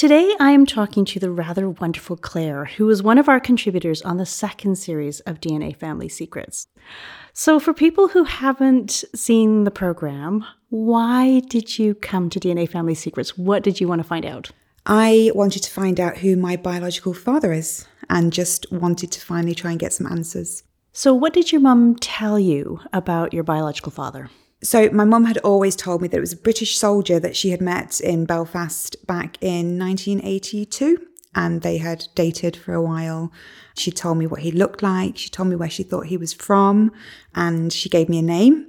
[0.00, 4.00] Today, I am talking to the rather wonderful Claire, who is one of our contributors
[4.00, 6.68] on the second series of DNA Family Secrets.
[7.34, 12.94] So, for people who haven't seen the program, why did you come to DNA Family
[12.94, 13.36] Secrets?
[13.36, 14.50] What did you want to find out?
[14.86, 19.54] I wanted to find out who my biological father is and just wanted to finally
[19.54, 20.62] try and get some answers.
[20.94, 24.30] So, what did your mum tell you about your biological father?
[24.62, 27.48] So, my mum had always told me that it was a British soldier that she
[27.48, 30.98] had met in Belfast back in 1982,
[31.34, 33.32] and they had dated for a while.
[33.74, 36.34] She told me what he looked like, she told me where she thought he was
[36.34, 36.92] from,
[37.34, 38.66] and she gave me a name.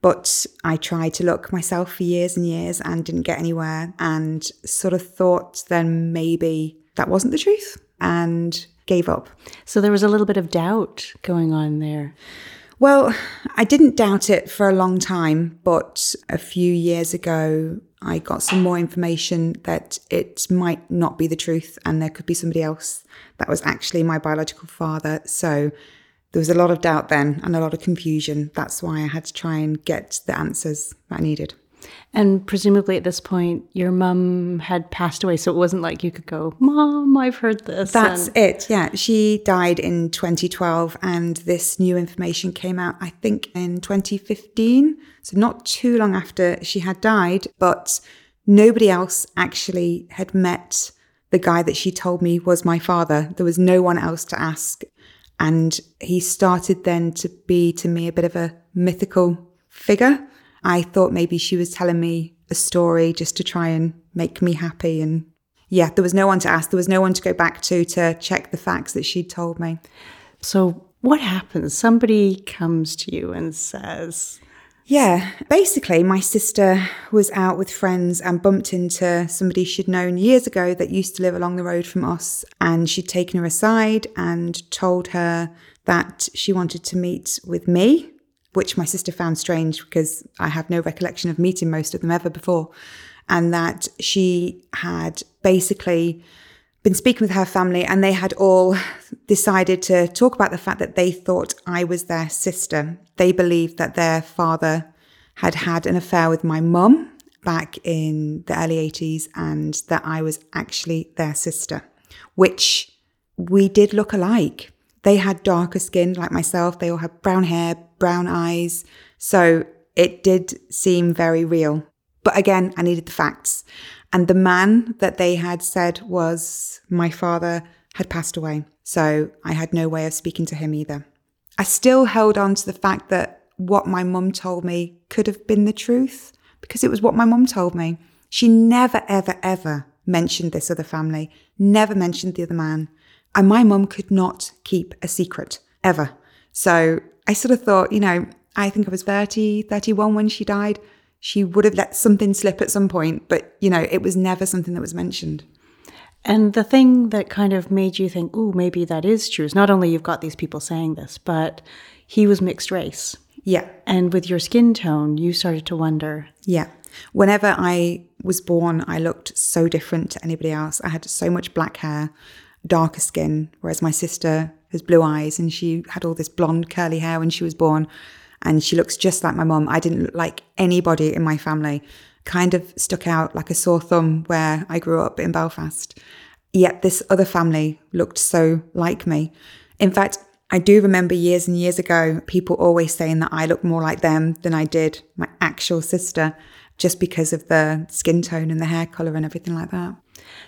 [0.00, 4.42] But I tried to look myself for years and years and didn't get anywhere, and
[4.64, 9.28] sort of thought then maybe that wasn't the truth and gave up.
[9.66, 12.14] So, there was a little bit of doubt going on there.
[12.80, 13.12] Well,
[13.56, 18.42] I didn't doubt it for a long time, but a few years ago, I got
[18.42, 22.62] some more information that it might not be the truth and there could be somebody
[22.62, 23.04] else
[23.38, 25.20] that was actually my biological father.
[25.24, 25.72] So
[26.30, 28.52] there was a lot of doubt then and a lot of confusion.
[28.54, 31.54] That's why I had to try and get the answers that I needed.
[32.12, 35.36] And presumably at this point, your mum had passed away.
[35.36, 37.92] So it wasn't like you could go, Mom, I've heard this.
[37.92, 38.70] That's and- it.
[38.70, 38.90] Yeah.
[38.94, 44.96] She died in 2012, and this new information came out, I think, in 2015.
[45.22, 48.00] So not too long after she had died, but
[48.46, 50.90] nobody else actually had met
[51.30, 53.32] the guy that she told me was my father.
[53.36, 54.82] There was no one else to ask.
[55.40, 60.26] And he started then to be to me a bit of a mythical figure.
[60.68, 64.52] I thought maybe she was telling me a story just to try and make me
[64.52, 65.00] happy.
[65.00, 65.24] And
[65.70, 66.70] yeah, there was no one to ask.
[66.70, 69.58] There was no one to go back to to check the facts that she'd told
[69.58, 69.78] me.
[70.42, 71.72] So, what happens?
[71.72, 74.40] Somebody comes to you and says,
[74.84, 80.46] Yeah, basically, my sister was out with friends and bumped into somebody she'd known years
[80.46, 82.44] ago that used to live along the road from us.
[82.60, 85.50] And she'd taken her aside and told her
[85.86, 88.10] that she wanted to meet with me
[88.58, 92.10] which my sister found strange because I have no recollection of meeting most of them
[92.10, 92.70] ever before.
[93.28, 96.24] And that she had basically
[96.82, 98.74] been speaking with her family and they had all
[99.28, 102.98] decided to talk about the fact that they thought I was their sister.
[103.14, 104.92] They believed that their father
[105.36, 107.12] had had an affair with my mum
[107.44, 111.84] back in the early 80s and that I was actually their sister,
[112.34, 112.90] which
[113.36, 114.72] we did look alike.
[115.08, 116.78] They had darker skin like myself.
[116.78, 118.84] They all had brown hair, brown eyes.
[119.16, 119.64] So
[119.96, 121.82] it did seem very real.
[122.24, 123.64] But again, I needed the facts.
[124.12, 127.62] And the man that they had said was my father
[127.94, 128.66] had passed away.
[128.82, 131.06] So I had no way of speaking to him either.
[131.56, 135.46] I still held on to the fact that what my mum told me could have
[135.46, 137.96] been the truth because it was what my mum told me.
[138.28, 142.90] She never, ever, ever mentioned this other family, never mentioned the other man.
[143.34, 146.10] And my mum could not keep a secret ever.
[146.52, 150.44] So I sort of thought, you know, I think I was 30, 31 when she
[150.44, 150.80] died.
[151.20, 154.46] She would have let something slip at some point, but, you know, it was never
[154.46, 155.44] something that was mentioned.
[156.24, 159.54] And the thing that kind of made you think, oh, maybe that is true is
[159.54, 161.62] not only you've got these people saying this, but
[162.06, 163.16] he was mixed race.
[163.44, 163.68] Yeah.
[163.86, 166.28] And with your skin tone, you started to wonder.
[166.44, 166.68] Yeah.
[167.12, 170.80] Whenever I was born, I looked so different to anybody else.
[170.82, 172.10] I had so much black hair,
[172.68, 176.98] darker skin, whereas my sister has blue eyes and she had all this blonde curly
[176.98, 177.88] hair when she was born.
[178.42, 179.68] And she looks just like my mum.
[179.68, 181.82] I didn't look like anybody in my family.
[182.24, 185.98] Kind of stuck out like a sore thumb where I grew up in Belfast.
[186.52, 189.32] Yet this other family looked so like me.
[189.78, 190.18] In fact,
[190.50, 194.00] I do remember years and years ago, people always saying that I look more like
[194.00, 196.34] them than I did my actual sister,
[196.78, 199.94] just because of the skin tone and the hair color and everything like that.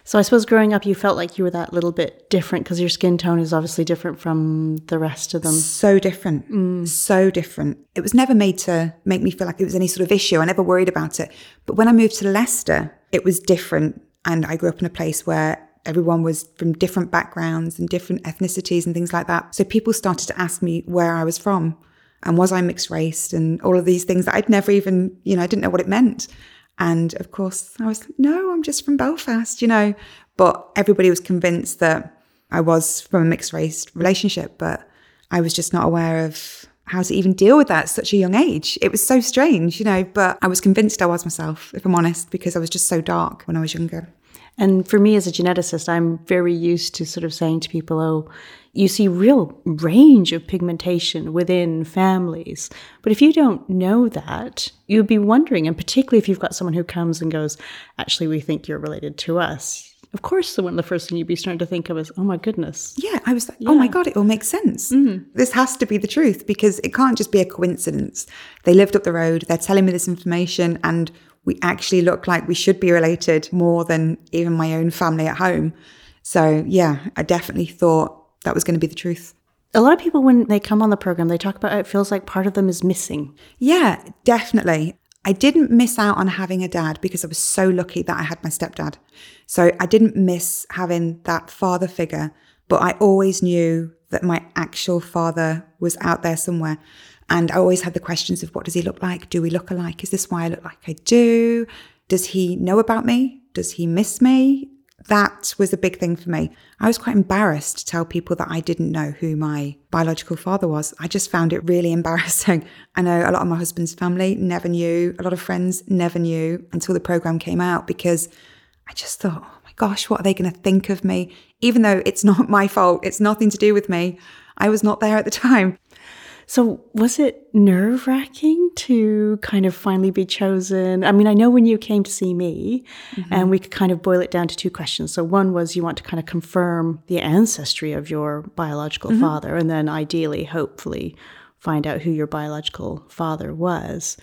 [0.05, 2.81] So I suppose growing up, you felt like you were that little bit different because
[2.81, 5.53] your skin tone is obviously different from the rest of them.
[5.53, 6.51] So different.
[6.51, 6.89] Mm.
[6.89, 7.79] So different.
[7.95, 10.39] It was never made to make me feel like it was any sort of issue.
[10.39, 11.31] I never worried about it.
[11.67, 14.03] But when I moved to Leicester, it was different.
[14.25, 18.23] And I grew up in a place where everyone was from different backgrounds and different
[18.25, 19.55] ethnicities and things like that.
[19.55, 21.77] So people started to ask me where I was from
[22.23, 25.37] and was I mixed race and all of these things that I'd never even, you
[25.37, 26.29] know, I didn't know what it meant.
[26.79, 29.95] And of course, I was, no, I'm just from Belfast, you know.
[30.37, 32.19] But everybody was convinced that
[32.51, 34.89] I was from a mixed race relationship, but
[35.31, 38.17] I was just not aware of how to even deal with that at such a
[38.17, 38.79] young age.
[38.83, 41.95] It was so strange, you know, but I was convinced I was myself, if I'm
[41.95, 44.09] honest, because I was just so dark when I was younger.
[44.59, 47.99] And for me as a geneticist, I'm very used to sort of saying to people,
[47.99, 48.31] oh,
[48.73, 52.71] you see real range of pigmentation within families.
[53.03, 56.75] But if you don't know that, you'd be wondering, and particularly if you've got someone
[56.75, 57.57] who comes and goes,
[57.99, 61.27] actually, we think you're related to us, of course, the one the first thing you'd
[61.29, 62.95] be starting to think of is, oh my goodness.
[62.97, 64.91] Yeah, I was like, oh my God, it all makes sense.
[64.91, 65.31] Mm-hmm.
[65.35, 68.27] This has to be the truth because it can't just be a coincidence.
[68.65, 71.13] They lived up the road, they're telling me this information, and
[71.45, 75.39] we actually look like we should be related more than even my own family at
[75.39, 75.73] home.
[76.23, 79.35] So, yeah, I definitely thought that was going to be the truth.
[79.73, 82.11] A lot of people, when they come on the program, they talk about it feels
[82.11, 83.37] like part of them is missing.
[83.59, 84.97] Yeah, definitely.
[85.25, 88.23] I didn't miss out on having a dad because I was so lucky that I
[88.23, 88.95] had my stepdad.
[89.47, 92.33] So I didn't miss having that father figure,
[92.69, 96.79] but I always knew that my actual father was out there somewhere.
[97.31, 99.31] And I always had the questions of what does he look like?
[99.31, 100.03] Do we look alike?
[100.03, 101.67] Is this why I look like I do?
[102.09, 103.41] Does he know about me?
[103.55, 104.69] Does he miss me?
[105.07, 106.51] That was a big thing for me.
[106.81, 110.69] I was quite embarrassed to tell people that I didn't know who my biological father
[110.69, 110.93] was.
[110.99, 112.67] I just found it really embarrassing.
[112.97, 116.19] I know a lot of my husband's family never knew, a lot of friends never
[116.19, 118.29] knew until the program came out because
[118.89, 121.33] I just thought, oh my gosh, what are they going to think of me?
[121.61, 124.19] Even though it's not my fault, it's nothing to do with me.
[124.59, 125.79] I was not there at the time.
[126.51, 131.05] So, was it nerve wracking to kind of finally be chosen?
[131.05, 132.83] I mean, I know when you came to see me,
[133.13, 133.33] mm-hmm.
[133.33, 135.13] and we could kind of boil it down to two questions.
[135.13, 139.21] So, one was you want to kind of confirm the ancestry of your biological mm-hmm.
[139.21, 141.15] father, and then ideally, hopefully,
[141.61, 144.17] find out who your biological father was.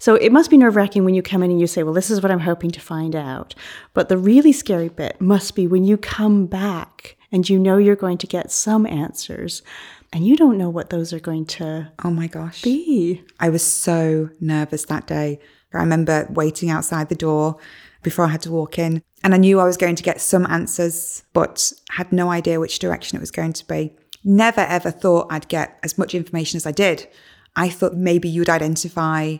[0.00, 2.10] So, it must be nerve wracking when you come in and you say, Well, this
[2.10, 3.54] is what I'm hoping to find out.
[3.94, 7.94] But the really scary bit must be when you come back and you know you're
[7.94, 9.62] going to get some answers
[10.12, 12.62] and you don't know what those are going to Oh my gosh.
[12.62, 13.22] be.
[13.38, 15.38] I was so nervous that day.
[15.72, 17.56] I remember waiting outside the door
[18.02, 20.46] before I had to walk in, and I knew I was going to get some
[20.46, 23.94] answers, but had no idea which direction it was going to be.
[24.24, 27.06] Never ever thought I'd get as much information as I did.
[27.56, 29.36] I thought maybe you'd identify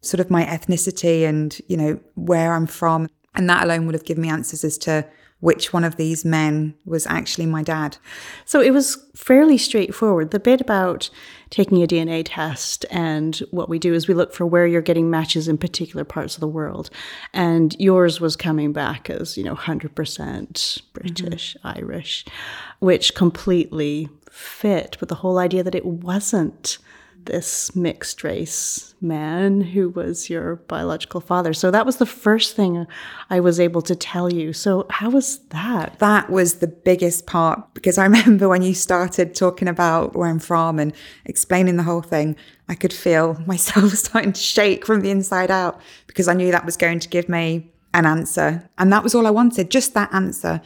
[0.00, 3.08] sort of my ethnicity and, you know, where I'm from.
[3.34, 5.06] And that alone would have given me answers as to
[5.44, 7.98] which one of these men was actually my dad.
[8.46, 10.30] So it was fairly straightforward.
[10.30, 11.10] The bit about
[11.50, 15.10] taking a DNA test and what we do is we look for where you're getting
[15.10, 16.88] matches in particular parts of the world.
[17.34, 21.78] And yours was coming back as, you know, 100% British, mm-hmm.
[21.78, 22.24] Irish,
[22.78, 26.78] which completely fit with the whole idea that it wasn't
[27.26, 31.52] this mixed race man who was your biological father.
[31.52, 32.86] So that was the first thing
[33.30, 34.52] I was able to tell you.
[34.52, 35.98] So how was that?
[35.98, 40.38] that was the biggest part because I remember when you started talking about where I'm
[40.38, 40.92] from and
[41.24, 42.36] explaining the whole thing,
[42.68, 46.64] I could feel myself starting to shake from the inside out because I knew that
[46.64, 48.68] was going to give me an answer.
[48.78, 50.60] And that was all I wanted, just that answer.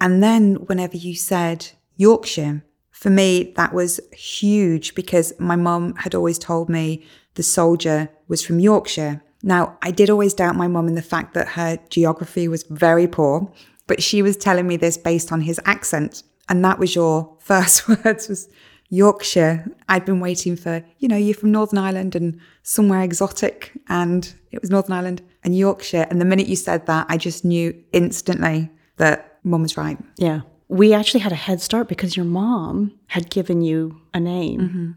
[0.00, 2.64] And then whenever you said Yorkshire,
[3.02, 7.04] for me, that was huge because my mum had always told me
[7.34, 9.20] the soldier was from Yorkshire.
[9.42, 13.08] Now, I did always doubt my mum in the fact that her geography was very
[13.08, 13.50] poor,
[13.88, 16.22] but she was telling me this based on his accent.
[16.48, 18.48] And that was your first words was
[18.88, 19.66] Yorkshire.
[19.88, 23.72] I'd been waiting for, you know, you're from Northern Ireland and somewhere exotic.
[23.88, 26.06] And it was Northern Ireland and Yorkshire.
[26.08, 29.98] And the minute you said that, I just knew instantly that mum was right.
[30.18, 30.42] Yeah.
[30.72, 34.90] We actually had a head start because your mom had given you a name mm-hmm.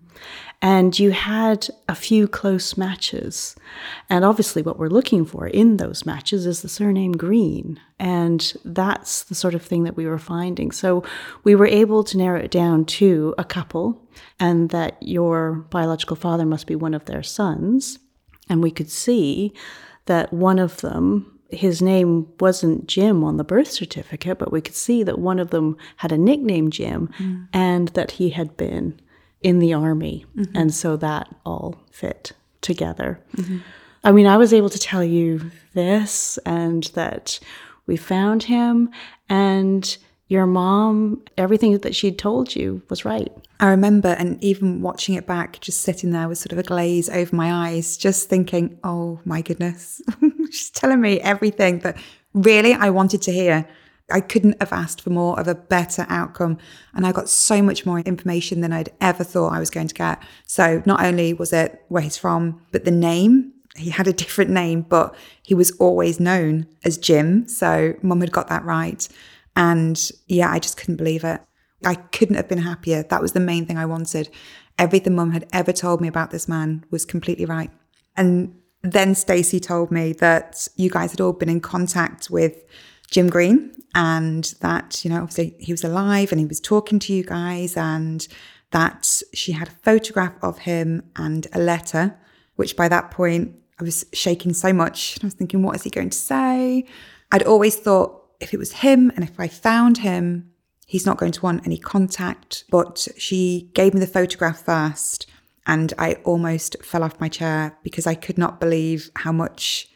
[0.62, 3.58] and you had a few close matches.
[4.10, 7.78] And obviously, what we're looking for in those matches is the surname Green.
[8.00, 10.72] And that's the sort of thing that we were finding.
[10.72, 11.04] So
[11.44, 14.02] we were able to narrow it down to a couple
[14.40, 18.00] and that your biological father must be one of their sons.
[18.50, 19.54] And we could see
[20.06, 24.76] that one of them his name wasn't Jim on the birth certificate, but we could
[24.76, 27.48] see that one of them had a nickname Jim mm.
[27.54, 29.00] and that he had been
[29.42, 30.26] in the army.
[30.36, 30.58] Mm-hmm.
[30.58, 33.20] And so that all fit together.
[33.36, 33.60] Mm-hmm.
[34.04, 37.40] I mean, I was able to tell you this and that
[37.86, 38.90] we found him
[39.30, 43.32] and your mom, everything that she'd told you was right.
[43.60, 47.10] I remember, and even watching it back, just sitting there with sort of a glaze
[47.10, 50.02] over my eyes, just thinking, oh my goodness,
[50.52, 51.98] she's telling me everything that
[52.34, 53.68] really I wanted to hear.
[54.12, 56.60] I couldn't have asked for more of a better outcome.
[56.94, 59.96] And I got so much more information than I'd ever thought I was going to
[59.96, 60.22] get.
[60.46, 63.54] So not only was it where he's from, but the name.
[63.76, 67.48] He had a different name, but he was always known as Jim.
[67.48, 69.08] So mum had got that right.
[69.56, 71.42] And yeah, I just couldn't believe it.
[71.84, 73.04] I couldn't have been happier.
[73.04, 74.30] That was the main thing I wanted.
[74.78, 77.72] Everything mum had ever told me about this man was completely right.
[78.18, 82.64] And then Stacey told me that you guys had all been in contact with
[83.10, 87.14] Jim Green and that, you know, obviously he was alive and he was talking to
[87.14, 88.28] you guys and
[88.72, 92.18] that she had a photograph of him and a letter,
[92.56, 95.18] which by that point I was shaking so much.
[95.22, 96.86] I was thinking, what is he going to say?
[97.32, 100.52] I'd always thought if it was him and if I found him,
[100.86, 102.64] he's not going to want any contact.
[102.70, 105.28] But she gave me the photograph first,
[105.66, 109.90] and I almost fell off my chair because I could not believe how much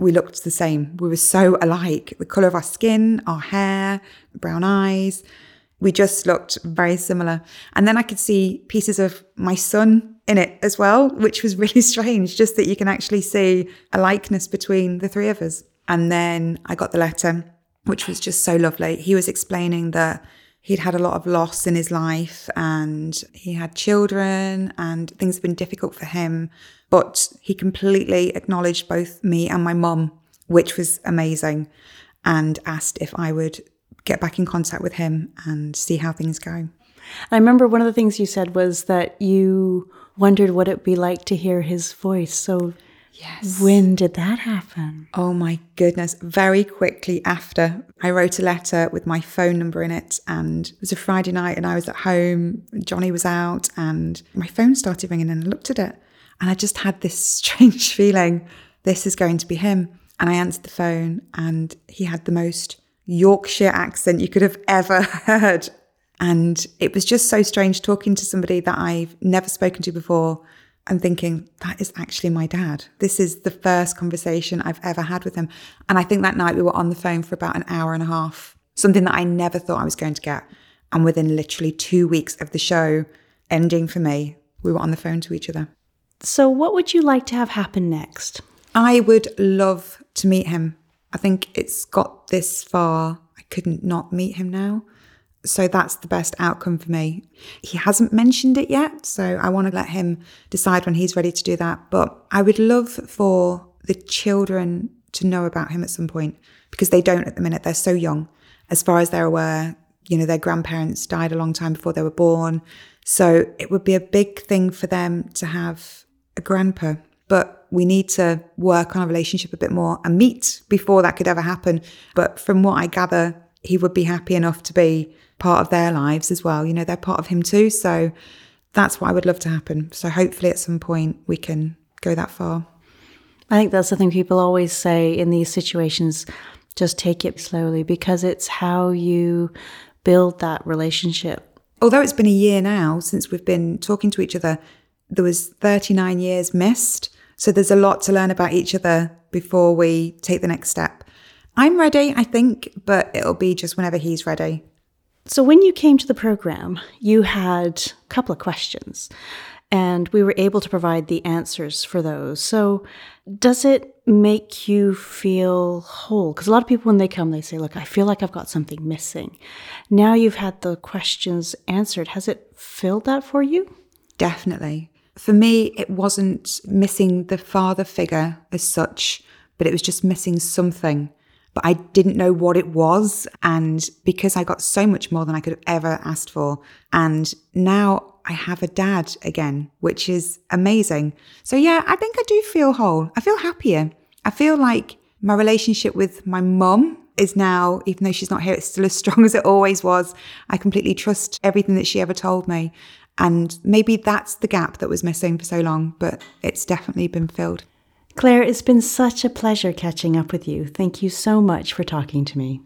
[0.00, 0.96] we looked the same.
[0.96, 2.14] We were so alike.
[2.18, 4.00] The colour of our skin, our hair,
[4.34, 5.22] brown eyes.
[5.78, 7.42] We just looked very similar.
[7.74, 11.56] And then I could see pieces of my son in it as well, which was
[11.64, 15.64] really strange, just that you can actually see a likeness between the three of us.
[15.86, 17.44] And then I got the letter,
[17.84, 18.96] which was just so lovely.
[18.96, 20.24] He was explaining that
[20.60, 25.36] he'd had a lot of loss in his life and he had children and things
[25.36, 26.50] have been difficult for him.
[26.90, 30.12] But he completely acknowledged both me and my mum,
[30.48, 31.68] which was amazing,
[32.24, 33.60] and asked if I would
[34.04, 36.68] get back in contact with him and see how things go.
[37.30, 40.96] I remember one of the things you said was that you wondered what it'd be
[40.96, 42.34] like to hear his voice.
[42.34, 42.74] So,
[43.20, 43.60] yes.
[43.60, 45.08] When did that happen?
[45.14, 46.14] Oh my goodness.
[46.20, 50.20] Very quickly after, I wrote a letter with my phone number in it.
[50.26, 52.64] And it was a Friday night, and I was at home.
[52.84, 55.96] Johnny was out, and my phone started ringing, and I looked at it.
[56.40, 58.46] And I just had this strange feeling
[58.82, 59.88] this is going to be him.
[60.18, 64.58] And I answered the phone, and he had the most Yorkshire accent you could have
[64.68, 65.68] ever heard.
[66.20, 70.42] And it was just so strange talking to somebody that I've never spoken to before
[70.86, 72.86] and thinking, that is actually my dad.
[72.98, 75.48] This is the first conversation I've ever had with him.
[75.88, 78.02] And I think that night we were on the phone for about an hour and
[78.02, 80.44] a half, something that I never thought I was going to get.
[80.92, 83.04] And within literally two weeks of the show
[83.50, 85.68] ending for me, we were on the phone to each other.
[86.22, 88.42] So, what would you like to have happen next?
[88.74, 90.76] I would love to meet him.
[91.12, 93.20] I think it's got this far.
[93.38, 94.84] I couldn't not meet him now.
[95.44, 97.24] So that's the best outcome for me.
[97.62, 100.18] He hasn't mentioned it yet, so I want to let him
[100.50, 101.90] decide when he's ready to do that.
[101.90, 106.36] But I would love for the children to know about him at some point
[106.70, 107.62] because they don't at the minute.
[107.62, 108.28] They're so young.
[108.68, 109.76] As far as they're aware,
[110.08, 112.60] you know, their grandparents died a long time before they were born.
[113.04, 116.04] So it would be a big thing for them to have
[116.36, 116.94] a grandpa.
[117.28, 121.16] But we need to work on a relationship a bit more and meet before that
[121.16, 121.80] could ever happen.
[122.14, 125.90] But from what I gather, he would be happy enough to be part of their
[125.90, 126.64] lives as well.
[126.64, 127.70] You know, they're part of him too.
[127.70, 128.12] So
[128.74, 129.90] that's what I would love to happen.
[129.90, 132.66] So hopefully at some point we can go that far.
[133.50, 136.24] I think that's the thing people always say in these situations
[136.76, 139.52] just take it slowly because it's how you
[140.04, 141.58] build that relationship.
[141.82, 144.58] Although it's been a year now since we've been talking to each other,
[145.08, 147.10] there was 39 years missed.
[147.36, 151.02] So there's a lot to learn about each other before we take the next step.
[151.56, 154.62] I'm ready, I think, but it'll be just whenever he's ready.
[155.30, 159.08] So, when you came to the program, you had a couple of questions,
[159.70, 162.40] and we were able to provide the answers for those.
[162.40, 162.84] So,
[163.38, 166.32] does it make you feel whole?
[166.32, 168.32] Because a lot of people, when they come, they say, Look, I feel like I've
[168.32, 169.38] got something missing.
[169.88, 172.08] Now you've had the questions answered.
[172.08, 173.72] Has it filled that for you?
[174.18, 174.90] Definitely.
[175.14, 179.22] For me, it wasn't missing the father figure as such,
[179.58, 181.10] but it was just missing something
[181.54, 183.26] but I didn't know what it was.
[183.42, 186.60] And because I got so much more than I could have ever asked for.
[186.92, 191.12] And now I have a dad again, which is amazing.
[191.42, 193.10] So yeah, I think I do feel whole.
[193.16, 193.90] I feel happier.
[194.24, 198.54] I feel like my relationship with my mum is now, even though she's not here,
[198.54, 200.14] it's still as strong as it always was.
[200.48, 202.72] I completely trust everything that she ever told me.
[203.18, 207.28] And maybe that's the gap that was missing for so long, but it's definitely been
[207.28, 207.64] filled.
[208.20, 210.66] Claire, it's been such a pleasure catching up with you.
[210.66, 212.60] Thank you so much for talking to me.